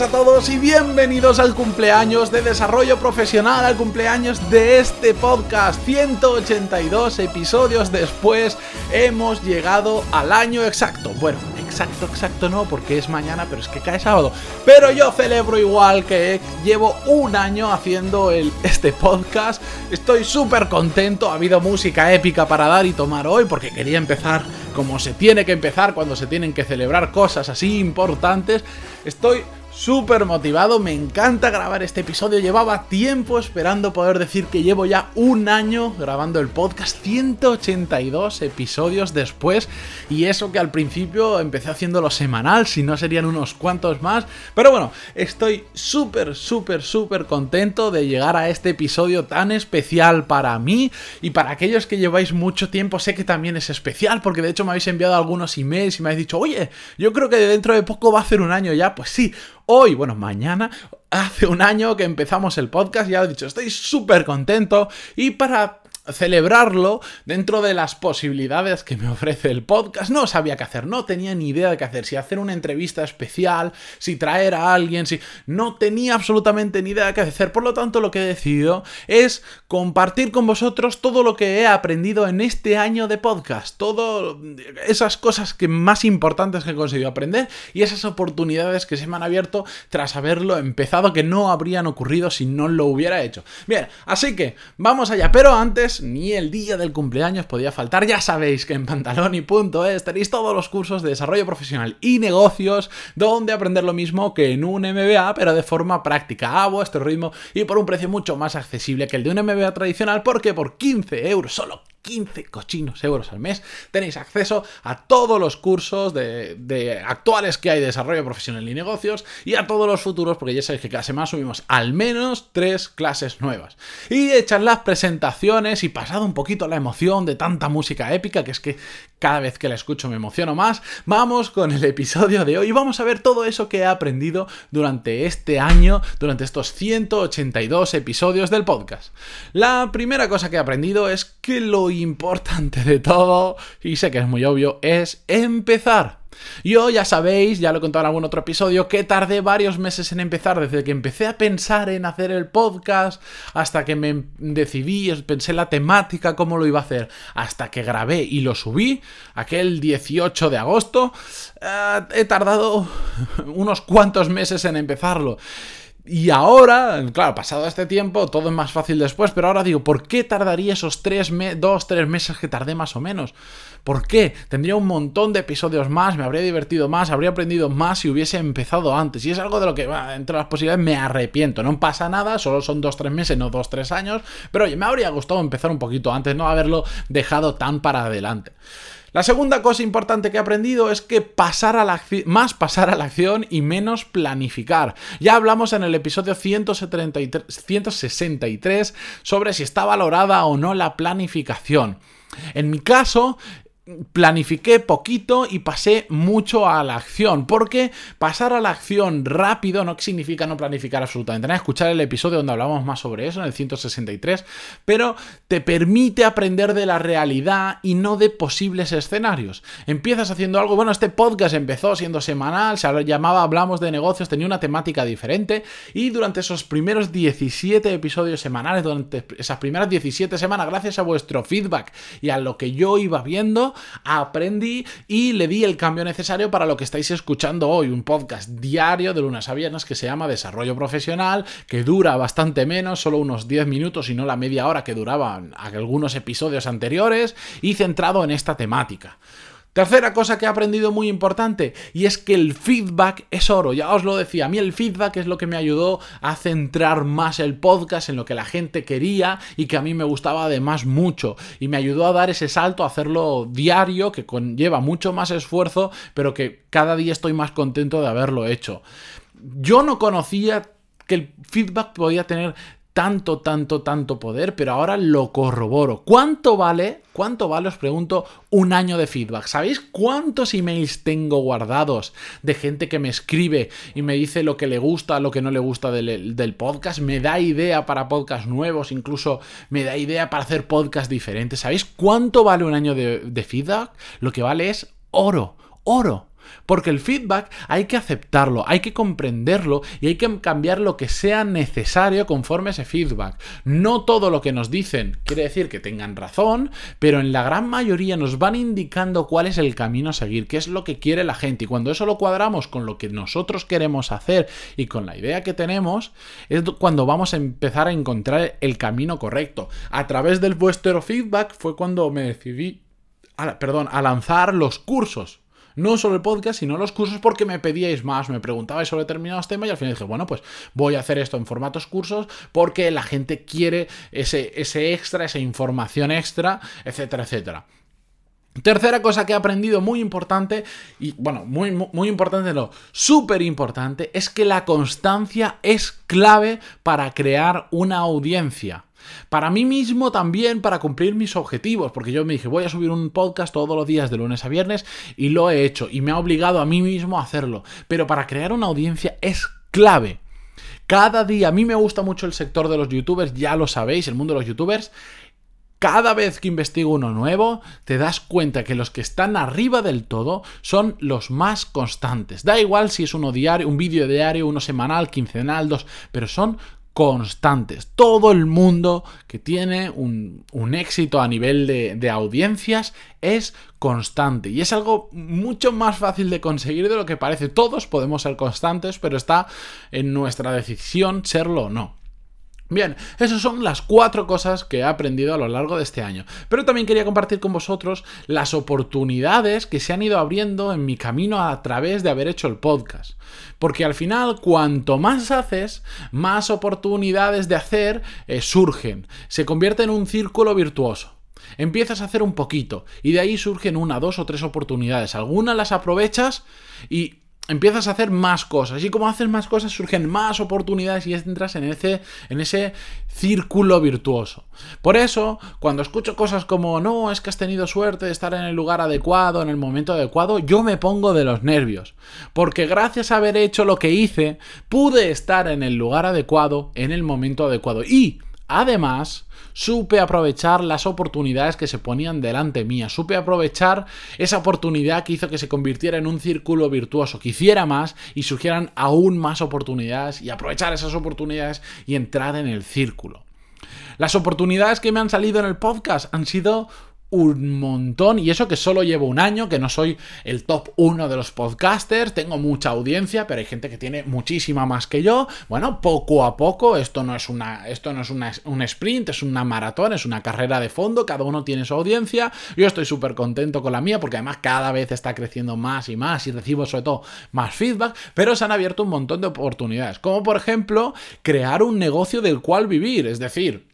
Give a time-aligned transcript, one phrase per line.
[0.00, 5.78] a todos y bienvenidos al cumpleaños de desarrollo profesional, al cumpleaños de este podcast.
[5.84, 8.56] 182 episodios después
[8.92, 11.10] hemos llegado al año exacto.
[11.20, 14.32] Bueno, exacto, exacto no, porque es mañana, pero es que cae sábado.
[14.64, 19.60] Pero yo celebro igual que llevo un año haciendo el, este podcast.
[19.90, 24.44] Estoy súper contento, ha habido música épica para dar y tomar hoy, porque quería empezar
[24.74, 28.64] como se tiene que empezar cuando se tienen que celebrar cosas así importantes.
[29.04, 29.42] Estoy
[29.80, 35.10] súper motivado, me encanta grabar este episodio, llevaba tiempo esperando poder decir que llevo ya
[35.14, 39.70] un año grabando el podcast, 182 episodios después,
[40.10, 44.70] y eso que al principio empecé haciéndolo semanal, si no serían unos cuantos más, pero
[44.70, 50.92] bueno, estoy súper, súper, súper contento de llegar a este episodio tan especial para mí
[51.22, 54.66] y para aquellos que lleváis mucho tiempo, sé que también es especial, porque de hecho
[54.66, 57.82] me habéis enviado algunos emails y me habéis dicho, oye, yo creo que dentro de
[57.82, 59.32] poco va a ser un año ya, pues sí,
[59.72, 60.68] hoy, bueno, mañana,
[61.10, 64.88] hace un año que empezamos el podcast, ya he dicho, estoy súper contento.
[65.14, 70.10] Y para celebrarlo dentro de las posibilidades que me ofrece el podcast.
[70.10, 73.04] No sabía qué hacer, no tenía ni idea de qué hacer, si hacer una entrevista
[73.04, 77.52] especial, si traer a alguien, si no tenía absolutamente ni idea de qué hacer.
[77.52, 81.66] Por lo tanto, lo que he decidido es compartir con vosotros todo lo que he
[81.66, 84.36] aprendido en este año de podcast, todas
[84.86, 89.16] esas cosas que más importantes que he conseguido aprender y esas oportunidades que se me
[89.16, 93.44] han abierto tras haberlo empezado que no habrían ocurrido si no lo hubiera hecho.
[93.66, 98.06] Bien, así que vamos allá, pero antes ni el día del cumpleaños podía faltar.
[98.06, 103.52] Ya sabéis que en pantaloni.es tenéis todos los cursos de desarrollo profesional y negocios, donde
[103.52, 107.64] aprender lo mismo que en un MBA, pero de forma práctica, a vuestro ritmo y
[107.64, 111.28] por un precio mucho más accesible que el de un MBA tradicional, porque por 15
[111.28, 117.58] euros, solo 15 cochinos euros al mes, tenéis acceso a todos los cursos de, actuales
[117.58, 120.82] que hay de desarrollo profesional y negocios y a todos los futuros, porque ya sabéis
[120.82, 123.76] que cada semana subimos al menos tres clases nuevas.
[124.08, 128.50] Y echar las presentaciones y pasado un poquito la emoción de tanta música épica, que
[128.50, 128.78] es que
[129.18, 133.00] cada vez que la escucho me emociono más, vamos con el episodio de hoy vamos
[133.00, 138.64] a ver todo eso que he aprendido durante este año, durante estos 182 episodios del
[138.64, 139.12] podcast.
[139.52, 144.18] La primera cosa que he aprendido es que lo importante de todo, y sé que
[144.18, 146.20] es muy obvio, es empezar.
[146.64, 150.12] Yo ya sabéis, ya lo he contado en algún otro episodio, que tardé varios meses
[150.12, 153.22] en empezar, desde que empecé a pensar en hacer el podcast,
[153.54, 158.22] hasta que me decidí, pensé la temática, cómo lo iba a hacer, hasta que grabé
[158.22, 159.02] y lo subí,
[159.34, 161.12] aquel 18 de agosto,
[161.60, 162.88] eh, he tardado
[163.46, 165.38] unos cuantos meses en empezarlo.
[166.04, 170.06] Y ahora, claro, pasado este tiempo, todo es más fácil después, pero ahora digo, ¿por
[170.06, 173.34] qué tardaría esos tres dos, tres meses que tardé más o menos?
[173.84, 174.34] ¿Por qué?
[174.48, 178.38] Tendría un montón de episodios más, me habría divertido más, habría aprendido más si hubiese
[178.38, 179.24] empezado antes.
[179.24, 181.62] Y es algo de lo que, entre las posibilidades, me arrepiento.
[181.62, 184.22] No pasa nada, solo son dos, tres meses, no dos, tres años.
[184.50, 188.52] Pero oye, me habría gustado empezar un poquito antes, no haberlo dejado tan para adelante.
[189.12, 192.96] La segunda cosa importante que he aprendido es que pasar a la más pasar a
[192.96, 194.94] la acción y menos planificar.
[195.18, 201.98] Ya hablamos en el episodio 163 sobre si está valorada o no la planificación.
[202.54, 203.36] En mi caso,
[204.12, 209.96] planifiqué poquito y pasé mucho a la acción, porque pasar a la acción rápido no
[209.98, 211.56] significa no planificar absolutamente nada.
[211.56, 214.44] Escuchar el episodio donde hablamos más sobre eso, en el 163,
[214.84, 215.16] pero
[215.48, 219.62] te permite aprender de la realidad y no de posibles escenarios.
[219.86, 224.46] Empiezas haciendo algo, bueno, este podcast empezó siendo semanal, se llamaba Hablamos de negocios, tenía
[224.46, 230.66] una temática diferente y durante esos primeros 17 episodios semanales, durante esas primeras 17 semanas,
[230.68, 233.69] gracias a vuestro feedback y a lo que yo iba viendo,
[234.04, 238.48] aprendí y le di el cambio necesario para lo que estáis escuchando hoy, un podcast
[238.48, 243.18] diario de lunes a viernes que se llama Desarrollo Profesional, que dura bastante menos, solo
[243.18, 248.24] unos 10 minutos y no la media hora que duraban algunos episodios anteriores, y centrado
[248.24, 249.18] en esta temática.
[249.72, 253.94] Tercera cosa que he aprendido muy importante y es que el feedback es oro, ya
[253.94, 257.38] os lo decía, a mí el feedback es lo que me ayudó a centrar más
[257.38, 260.86] el podcast en lo que la gente quería y que a mí me gustaba además
[260.86, 265.30] mucho y me ayudó a dar ese salto a hacerlo diario que conlleva mucho más
[265.30, 268.82] esfuerzo pero que cada día estoy más contento de haberlo hecho.
[269.40, 270.70] Yo no conocía
[271.06, 272.54] que el feedback podía tener
[272.92, 276.02] tanto, tanto, tanto poder, pero ahora lo corroboro.
[276.04, 279.46] ¿Cuánto vale, cuánto vale, os pregunto, un año de feedback?
[279.46, 284.66] ¿Sabéis cuántos emails tengo guardados de gente que me escribe y me dice lo que
[284.66, 287.00] le gusta, lo que no le gusta del, podcast?
[287.00, 291.60] Me da idea para podcasts nuevos, incluso me da idea para hacer podcasts diferentes.
[291.60, 293.92] ¿Sabéis cuánto vale un año de, de feedback?
[294.20, 296.29] Lo que vale es oro, oro.
[296.66, 301.08] Porque el feedback hay que aceptarlo, hay que comprenderlo y hay que cambiar lo que
[301.08, 303.40] sea necesario conforme ese feedback.
[303.64, 307.68] No todo lo que nos dicen quiere decir que tengan razón, pero en la gran
[307.68, 311.24] mayoría nos van indicando cuál es el camino a seguir, qué es lo que quiere
[311.24, 311.64] la gente.
[311.64, 315.42] Y cuando eso lo cuadramos con lo que nosotros queremos hacer y con la idea
[315.42, 316.12] que tenemos,
[316.48, 319.68] es cuando vamos a empezar a encontrar el camino correcto.
[319.90, 322.82] A través del vuestro feedback fue cuando me decidí,
[323.58, 325.39] perdón, a lanzar los cursos
[325.80, 329.48] no solo el podcast, sino los cursos porque me pedíais más, me preguntabais sobre determinados
[329.48, 330.42] temas y al final dije, bueno, pues
[330.74, 335.38] voy a hacer esto en formatos cursos porque la gente quiere ese, ese extra, esa
[335.38, 337.66] información extra, etcétera, etcétera.
[338.62, 340.64] Tercera cosa que he aprendido muy importante,
[340.98, 347.12] y bueno, muy, muy importante, no, súper importante, es que la constancia es clave para
[347.12, 348.84] crear una audiencia.
[349.28, 352.90] Para mí mismo también, para cumplir mis objetivos, porque yo me dije, voy a subir
[352.90, 354.84] un podcast todos los días de lunes a viernes
[355.16, 357.64] y lo he hecho y me ha obligado a mí mismo a hacerlo.
[357.88, 360.20] Pero para crear una audiencia es clave.
[360.86, 364.08] Cada día, a mí me gusta mucho el sector de los youtubers, ya lo sabéis,
[364.08, 364.90] el mundo de los youtubers.
[365.78, 370.04] Cada vez que investigo uno nuevo, te das cuenta que los que están arriba del
[370.04, 372.44] todo son los más constantes.
[372.44, 376.58] Da igual si es uno diario, un vídeo diario, uno semanal, quincenal, dos, pero son
[376.92, 377.88] constantes.
[377.94, 380.44] Todo el mundo que tiene un,
[380.74, 384.50] éxito a nivel de, de, audiencias es constante.
[384.50, 387.48] Y es algo mucho más fácil de conseguir de lo que parece.
[387.48, 389.46] Todos podemos ser constantes, pero está
[389.92, 391.99] en nuestra decisión serlo o no.
[392.70, 396.24] Bien, esas son las cuatro cosas que he aprendido a lo largo de este año.
[396.48, 400.96] Pero también quería compartir con vosotros las oportunidades que se han ido abriendo en mi
[400.96, 403.14] camino a través de haber hecho el podcast.
[403.58, 405.82] Porque al final, cuanto más haces,
[406.12, 409.08] más oportunidades de hacer eh, surgen.
[409.26, 411.14] Se convierte en un círculo virtuoso.
[411.58, 415.16] Empiezas a hacer un poquito y de ahí surgen una, dos o tres oportunidades.
[415.16, 416.44] Algunas las aprovechas
[416.88, 418.82] y empiezas a hacer más cosas.
[418.84, 422.72] Y como haces más cosas, surgen más oportunidades y entras en ese, en ese
[423.08, 424.44] círculo virtuoso.
[424.82, 428.42] Por eso, cuando escucho cosas como, no, es que has tenido suerte de estar en
[428.42, 431.94] el lugar adecuado, en el momento adecuado, yo me pongo de los nervios.
[432.32, 434.38] Porque gracias a haber hecho lo que hice,
[434.68, 437.82] pude estar en el lugar adecuado, en el momento adecuado.
[437.84, 438.20] Y,
[438.58, 443.86] además, supe aprovechar las oportunidades que se ponían delante mía, supe aprovechar
[444.18, 448.22] esa oportunidad que hizo que se convirtiera en un círculo virtuoso, que hiciera más y
[448.22, 453.22] surgieran aún más oportunidades y aprovechar esas oportunidades y entrar en el círculo.
[453.98, 456.68] Las oportunidades que me han salido en el podcast han sido
[457.10, 458.18] un montón.
[458.18, 461.32] Y eso que solo llevo un año, que no soy el top uno de los
[461.32, 465.28] podcasters, tengo mucha audiencia, pero hay gente que tiene muchísima más que yo.
[465.48, 469.22] Bueno, poco a poco, esto no es una, esto no es una, un sprint, es
[469.22, 472.32] una maratón, es una carrera de fondo, cada uno tiene su audiencia.
[472.56, 475.96] Yo estoy súper contento con la mía, porque además cada vez está creciendo más y
[475.96, 477.02] más y recibo sobre todo
[477.32, 481.78] más feedback, pero se han abierto un montón de oportunidades, como por ejemplo crear un
[481.78, 483.69] negocio del cual vivir, es decir,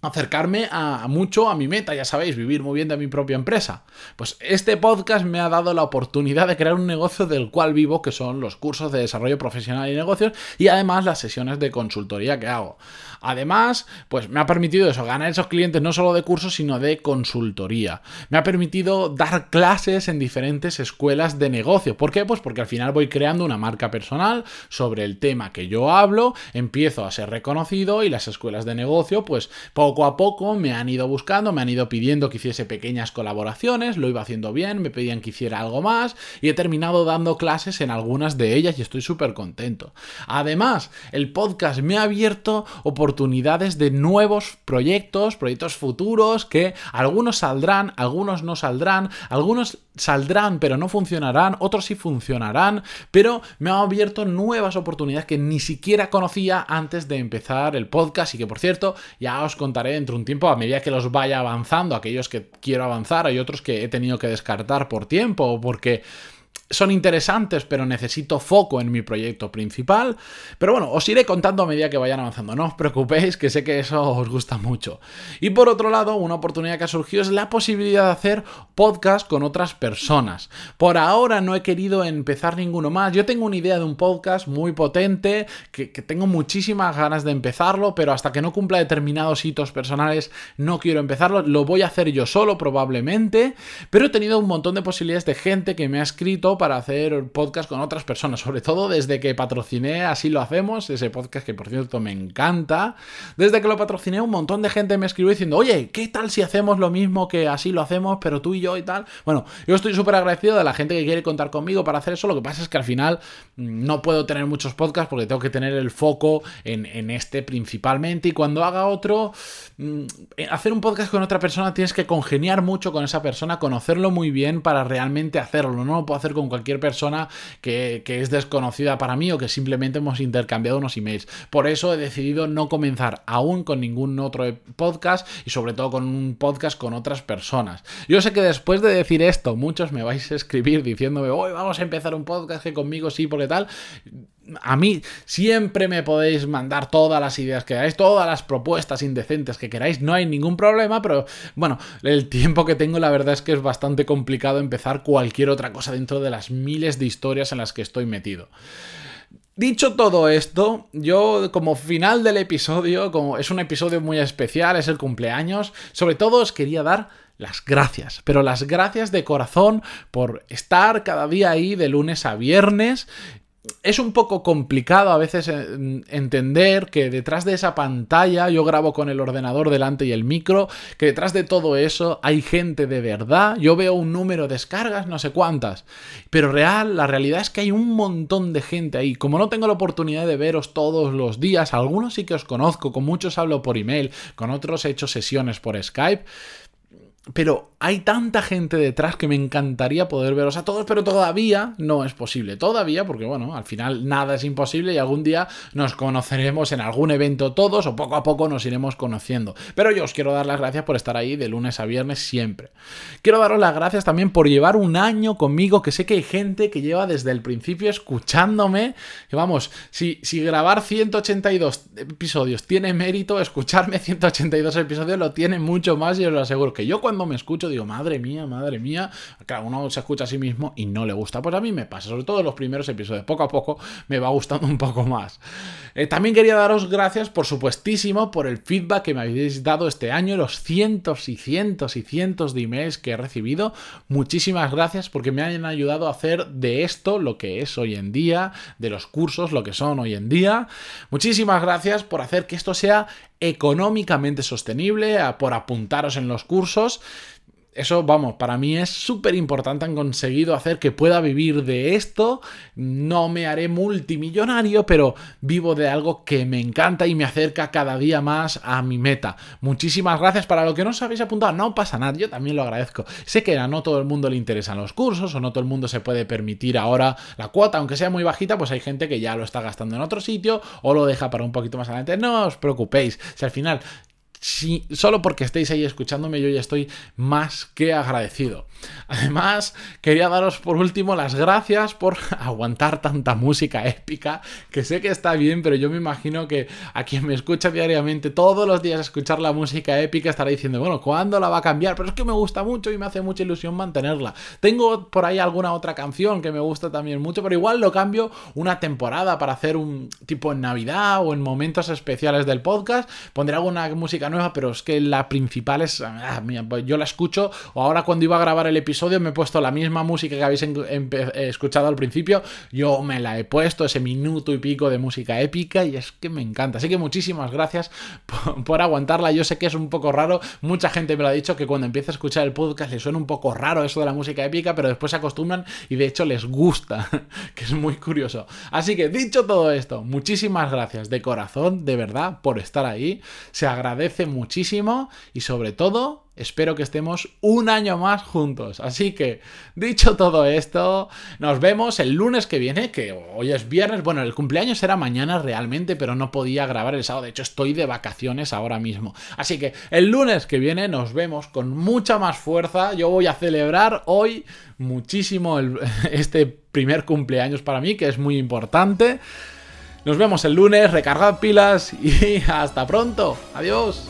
[0.00, 3.82] acercarme a, mucho a mi meta, ya sabéis, vivir muy bien de mi propia empresa.
[4.16, 8.00] Pues este podcast me ha dado la oportunidad de crear un negocio del cual vivo,
[8.00, 12.38] que son los cursos de desarrollo profesional y negocios, y además las sesiones de consultoría
[12.38, 12.78] que hago.
[13.20, 16.98] Además, pues me ha permitido eso, ganar esos clientes no solo de cursos, sino de
[16.98, 18.02] consultoría.
[18.28, 21.96] Me ha permitido dar clases en diferentes escuelas de negocio.
[21.96, 22.24] ¿Por qué?
[22.24, 26.34] Pues porque al final voy creando una marca personal sobre el tema que yo hablo,
[26.52, 29.50] empiezo a ser reconocido y las escuelas de negocio, pues
[29.88, 33.96] poco a poco me han ido buscando, me han ido pidiendo que hiciese pequeñas colaboraciones,
[33.96, 37.80] lo iba haciendo bien, me pedían que hiciera algo más y he terminado dando clases
[37.80, 39.94] en algunas de ellas y estoy súper contento.
[40.26, 47.94] Además, el podcast me ha abierto oportunidades de nuevos proyectos, proyectos futuros que algunos saldrán,
[47.96, 54.26] algunos no saldrán, algunos saldrán pero no funcionarán, otros sí funcionarán, pero me ha abierto
[54.26, 58.94] nuevas oportunidades que ni siquiera conocía antes de empezar el podcast y que por cierto
[59.18, 62.48] ya os contaré dentro de un tiempo a medida que los vaya avanzando, aquellos que
[62.60, 66.02] quiero avanzar, hay otros que he tenido que descartar por tiempo o porque
[66.70, 70.16] son interesantes, pero necesito foco en mi proyecto principal.
[70.58, 72.54] Pero bueno, os iré contando a medida que vayan avanzando.
[72.54, 75.00] No os preocupéis, que sé que eso os gusta mucho.
[75.40, 78.44] Y por otro lado, una oportunidad que ha surgido es la posibilidad de hacer
[78.74, 80.50] podcast con otras personas.
[80.76, 83.12] Por ahora no he querido empezar ninguno más.
[83.12, 87.32] Yo tengo una idea de un podcast muy potente, que, que tengo muchísimas ganas de
[87.32, 91.42] empezarlo, pero hasta que no cumpla determinados hitos personales no quiero empezarlo.
[91.42, 93.54] Lo voy a hacer yo solo probablemente,
[93.88, 97.28] pero he tenido un montón de posibilidades de gente que me ha escrito para hacer
[97.28, 101.54] podcast con otras personas, sobre todo desde que patrociné Así lo hacemos, ese podcast que
[101.54, 102.96] por cierto me encanta.
[103.36, 106.42] Desde que lo patrociné un montón de gente me escribió diciendo, oye, ¿qué tal si
[106.42, 109.06] hacemos lo mismo que así lo hacemos, pero tú y yo y tal?
[109.24, 112.26] Bueno, yo estoy súper agradecido de la gente que quiere contar conmigo para hacer eso,
[112.26, 113.20] lo que pasa es que al final
[113.56, 117.42] mm, no puedo tener muchos podcasts porque tengo que tener el foco en, en este
[117.42, 119.32] principalmente y cuando haga otro,
[119.76, 120.02] mm,
[120.50, 124.30] hacer un podcast con otra persona tienes que congeniar mucho con esa persona, conocerlo muy
[124.30, 127.28] bien para realmente hacerlo, no lo puedo hacer con cualquier persona
[127.60, 131.28] que, que es desconocida para mí o que simplemente hemos intercambiado unos emails.
[131.50, 134.44] Por eso he decidido no comenzar aún con ningún otro
[134.76, 137.84] podcast y sobre todo con un podcast con otras personas.
[138.08, 141.78] Yo sé que después de decir esto, muchos me vais a escribir diciéndome, hoy vamos
[141.78, 143.68] a empezar un podcast que conmigo sí, porque tal
[144.60, 149.58] a mí siempre me podéis mandar todas las ideas que queráis, todas las propuestas indecentes
[149.58, 153.42] que queráis, no hay ningún problema, pero bueno, el tiempo que tengo la verdad es
[153.42, 157.58] que es bastante complicado empezar cualquier otra cosa dentro de las miles de historias en
[157.58, 158.48] las que estoy metido.
[159.56, 164.86] Dicho todo esto, yo como final del episodio, como es un episodio muy especial, es
[164.86, 170.44] el cumpleaños, sobre todo os quería dar las gracias, pero las gracias de corazón por
[170.48, 173.08] estar cada día ahí de lunes a viernes
[173.82, 178.92] es un poco complicado a veces eh, entender que detrás de esa pantalla yo grabo
[178.92, 183.00] con el ordenador delante y el micro, que detrás de todo eso hay gente de
[183.00, 185.84] verdad, yo veo un número de descargas, no sé cuántas,
[186.30, 189.14] pero real, la realidad es que hay un montón de gente ahí.
[189.14, 192.92] Como no tengo la oportunidad de veros todos los días, algunos sí que os conozco,
[192.92, 196.24] con muchos hablo por email, con otros he hecho sesiones por Skype,
[197.32, 202.04] pero hay tanta gente detrás que me encantaría poder veros a todos, pero todavía no
[202.04, 202.56] es posible.
[202.56, 207.10] Todavía, porque bueno, al final nada es imposible y algún día nos conoceremos en algún
[207.10, 209.54] evento todos o poco a poco nos iremos conociendo.
[209.74, 212.70] Pero yo os quiero dar las gracias por estar ahí de lunes a viernes siempre.
[213.22, 216.70] Quiero daros las gracias también por llevar un año conmigo, que sé que hay gente
[216.70, 218.94] que lleva desde el principio escuchándome.
[219.28, 225.96] Que vamos, si, si grabar 182 episodios tiene mérito, escucharme 182 episodios lo tiene mucho
[225.96, 229.10] más y os lo aseguro que yo cuando me escucho digo, madre mía, madre mía.
[229.46, 231.42] Claro, uno se escucha a sí mismo y no le gusta.
[231.42, 233.24] Pues a mí me pasa, sobre todo en los primeros episodios.
[233.24, 235.40] Poco a poco me va gustando un poco más.
[235.94, 240.12] Eh, también quería daros gracias, por supuestísimo, por el feedback que me habéis dado este
[240.12, 243.72] año, los cientos y cientos y cientos de emails que he recibido.
[244.08, 248.12] Muchísimas gracias porque me han ayudado a hacer de esto lo que es hoy en
[248.12, 250.68] día, de los cursos lo que son hoy en día.
[251.10, 253.06] Muchísimas gracias por hacer que esto sea
[253.40, 257.00] económicamente sostenible, por apuntaros en los cursos.
[257.78, 259.84] Eso, vamos, para mí es súper importante.
[259.84, 262.40] Han conseguido hacer que pueda vivir de esto.
[262.74, 267.96] No me haré multimillonario, pero vivo de algo que me encanta y me acerca cada
[267.96, 269.36] día más a mi meta.
[269.60, 270.44] Muchísimas gracias.
[270.44, 272.18] Para lo que no os habéis apuntado, no pasa nada.
[272.18, 273.04] Yo también lo agradezco.
[273.24, 275.68] Sé que a no todo el mundo le interesan los cursos o no todo el
[275.68, 279.20] mundo se puede permitir ahora la cuota, aunque sea muy bajita, pues hay gente que
[279.20, 282.16] ya lo está gastando en otro sitio o lo deja para un poquito más adelante.
[282.16, 283.20] No os preocupéis.
[283.36, 283.78] Si al final
[284.40, 288.66] solo porque estéis ahí escuchándome, yo ya estoy más que agradecido.
[289.08, 295.08] Además, quería daros por último las gracias por aguantar tanta música épica, que sé que
[295.08, 299.00] está bien, pero yo me imagino que a quien me escucha diariamente, todos los días
[299.00, 301.96] escuchar la música épica, estará diciendo, bueno, ¿cuándo la va a cambiar?
[301.96, 304.34] Pero es que me gusta mucho y me hace mucha ilusión mantenerla.
[304.60, 308.30] Tengo por ahí alguna otra canción que me gusta también mucho, pero igual lo cambio
[308.54, 313.08] una temporada para hacer un tipo en Navidad o en momentos especiales del podcast.
[313.32, 316.00] Pondré alguna música nueva, pero es que la principal es.
[316.00, 317.50] Ah, pues yo la escucho.
[317.74, 320.44] O ahora cuando iba a grabar el episodio me he puesto la misma música que
[320.44, 320.64] habéis
[321.34, 322.42] escuchado al principio.
[322.70, 326.28] Yo me la he puesto, ese minuto y pico de música épica, y es que
[326.28, 326.78] me encanta.
[326.78, 327.90] Así que muchísimas gracias
[328.64, 329.32] por, aguantarla.
[329.32, 330.40] Yo sé que es un poco raro.
[330.60, 333.18] Mucha gente me lo ha dicho que cuando empieza a escuchar el podcast le suena
[333.18, 336.24] un poco raro eso de la música épica, pero después se acostumbran y de hecho
[336.24, 337.08] les gusta,
[337.54, 338.46] que es muy curioso.
[338.70, 343.20] Así que dicho todo esto, muchísimas gracias de corazón, de verdad, por estar ahí.
[343.50, 348.80] Se agradece muchísimo y sobre todo espero que estemos un año más juntos.
[348.80, 349.40] Así que,
[349.74, 351.08] dicho todo esto,
[351.38, 354.02] nos vemos el lunes que viene, que hoy es viernes.
[354.02, 357.24] Bueno, el cumpleaños era mañana realmente, pero no podía grabar el sábado.
[357.24, 359.14] De hecho, estoy de vacaciones ahora mismo.
[359.36, 362.94] Así que el lunes que viene nos vemos con mucha más fuerza.
[362.94, 364.44] Yo voy a celebrar hoy
[364.78, 365.58] muchísimo
[366.10, 369.18] este primer cumpleaños para mí, que es muy importante.
[370.08, 373.36] Nos vemos el lunes, recargad pilas y hasta pronto.
[373.52, 374.08] Adiós.